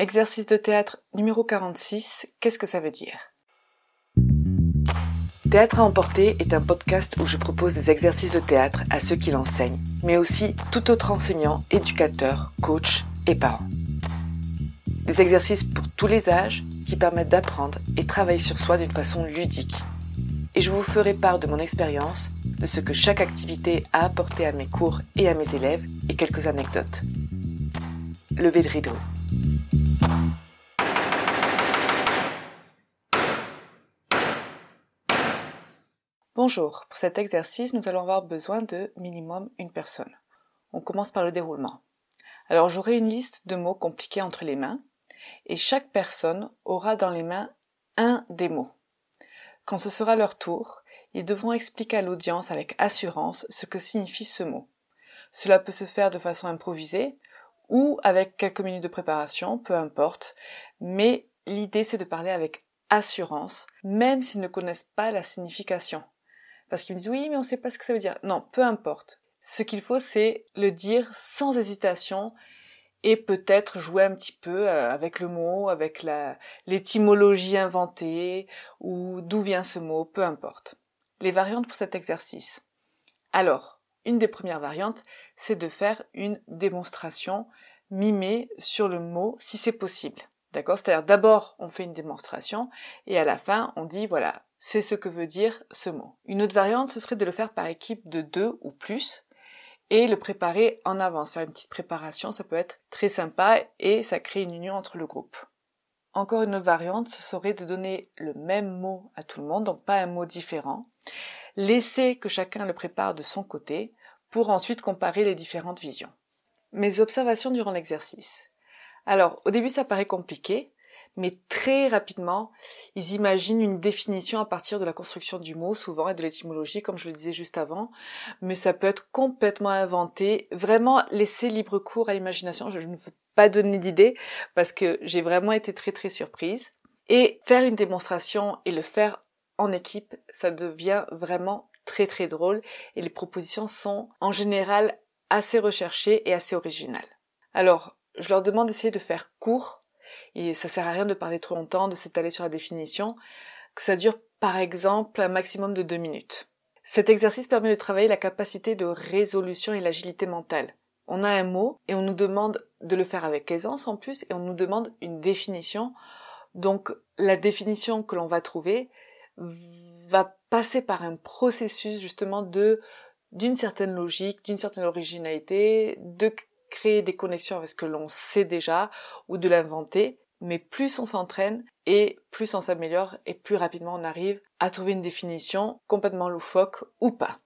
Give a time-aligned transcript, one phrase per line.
[0.00, 3.18] Exercice de théâtre numéro 46, qu'est-ce que ça veut dire?
[5.50, 9.16] Théâtre à emporter est un podcast où je propose des exercices de théâtre à ceux
[9.16, 13.68] qui l'enseignent, mais aussi tout autre enseignant, éducateur, coach et parent.
[14.86, 19.26] Des exercices pour tous les âges qui permettent d'apprendre et travailler sur soi d'une façon
[19.26, 19.76] ludique.
[20.54, 24.46] Et je vous ferai part de mon expérience, de ce que chaque activité a apporté
[24.46, 27.02] à mes cours et à mes élèves et quelques anecdotes.
[28.34, 28.96] Levez de rideau.
[36.52, 40.12] Bonjour, pour cet exercice, nous allons avoir besoin de minimum une personne.
[40.72, 41.84] On commence par le déroulement.
[42.48, 44.82] Alors j'aurai une liste de mots compliqués entre les mains
[45.46, 47.50] et chaque personne aura dans les mains
[47.96, 48.72] un des mots.
[49.64, 50.82] Quand ce sera leur tour,
[51.14, 54.68] ils devront expliquer à l'audience avec assurance ce que signifie ce mot.
[55.30, 57.16] Cela peut se faire de façon improvisée
[57.68, 60.34] ou avec quelques minutes de préparation, peu importe,
[60.80, 66.02] mais l'idée c'est de parler avec assurance, même s'ils ne connaissent pas la signification.
[66.70, 68.18] Parce qu'ils me disent oui, mais on ne sait pas ce que ça veut dire.
[68.22, 69.20] Non, peu importe.
[69.42, 72.32] Ce qu'il faut, c'est le dire sans hésitation
[73.02, 76.06] et peut-être jouer un petit peu euh, avec le mot, avec
[76.66, 78.46] l'étymologie inventée
[78.78, 80.76] ou d'où vient ce mot, peu importe.
[81.20, 82.60] Les variantes pour cet exercice.
[83.32, 85.02] Alors, une des premières variantes,
[85.36, 87.46] c'est de faire une démonstration
[87.90, 90.22] mimée sur le mot si c'est possible.
[90.52, 90.78] D'accord?
[90.78, 92.70] C'est-à-dire d'abord on fait une démonstration
[93.06, 96.16] et à la fin on dit voilà, c'est ce que veut dire ce mot.
[96.26, 99.24] Une autre variante, ce serait de le faire par équipe de deux ou plus
[99.88, 101.32] et le préparer en avance.
[101.32, 104.98] Faire une petite préparation, ça peut être très sympa et ça crée une union entre
[104.98, 105.36] le groupe.
[106.12, 109.64] Encore une autre variante, ce serait de donner le même mot à tout le monde,
[109.64, 110.86] donc pas un mot différent.
[111.56, 113.94] Laisser que chacun le prépare de son côté
[114.30, 116.12] pour ensuite comparer les différentes visions.
[116.72, 118.50] Mes observations durant l'exercice.
[119.06, 120.72] Alors, au début, ça paraît compliqué,
[121.16, 122.50] mais très rapidement,
[122.94, 126.82] ils imaginent une définition à partir de la construction du mot, souvent, et de l'étymologie,
[126.82, 127.90] comme je le disais juste avant,
[128.40, 133.12] mais ça peut être complètement inventé, vraiment laisser libre cours à l'imagination, je ne veux
[133.34, 134.16] pas donner d'idées,
[134.54, 136.70] parce que j'ai vraiment été très très surprise.
[137.08, 139.24] Et faire une démonstration et le faire
[139.58, 142.62] en équipe, ça devient vraiment très très drôle,
[142.94, 144.98] et les propositions sont en général
[145.28, 147.02] assez recherchées et assez originales.
[147.52, 149.79] Alors, je leur demande d'essayer de faire court,
[150.34, 153.16] et ça sert à rien de parler trop longtemps, de s'étaler sur la définition,
[153.74, 156.48] que ça dure par exemple un maximum de deux minutes.
[156.82, 160.74] Cet exercice permet de travailler la capacité de résolution et l'agilité mentale.
[161.06, 164.24] On a un mot et on nous demande de le faire avec aisance en plus
[164.24, 165.92] et on nous demande une définition.
[166.54, 168.90] Donc la définition que l'on va trouver
[169.36, 172.80] va passer par un processus justement de
[173.32, 176.34] d'une certaine logique, d'une certaine originalité, de
[176.70, 178.90] créer des connexions avec ce que l'on sait déjà
[179.28, 180.20] ou de l'inventer.
[180.40, 184.92] Mais plus on s'entraîne et plus on s'améliore et plus rapidement on arrive à trouver
[184.92, 187.40] une définition complètement loufoque ou pas.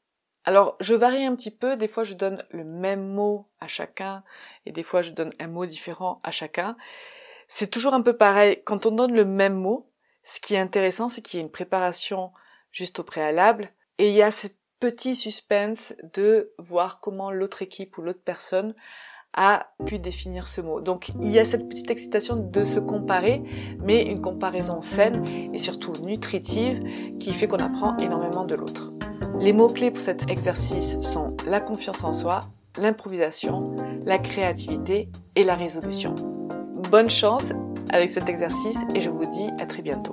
[0.44, 4.22] Alors je varie un petit peu, des fois je donne le même mot à chacun
[4.66, 6.76] et des fois je donne un mot différent à chacun.
[7.48, 9.90] C'est toujours un peu pareil, quand on donne le même mot,
[10.22, 12.32] ce qui est intéressant c'est qu'il y a une préparation
[12.70, 14.48] juste au préalable et il y a ce
[14.80, 18.74] petit suspense de voir comment l'autre équipe ou l'autre personne
[19.36, 20.80] a pu définir ce mot.
[20.80, 23.42] Donc il y a cette petite excitation de se comparer,
[23.82, 26.80] mais une comparaison saine et surtout nutritive
[27.18, 28.92] qui fait qu'on apprend énormément de l'autre.
[29.40, 32.40] Les mots-clés pour cet exercice sont la confiance en soi,
[32.80, 33.74] l'improvisation,
[34.04, 36.14] la créativité et la résolution.
[36.90, 37.52] Bonne chance
[37.90, 40.12] avec cet exercice et je vous dis à très bientôt.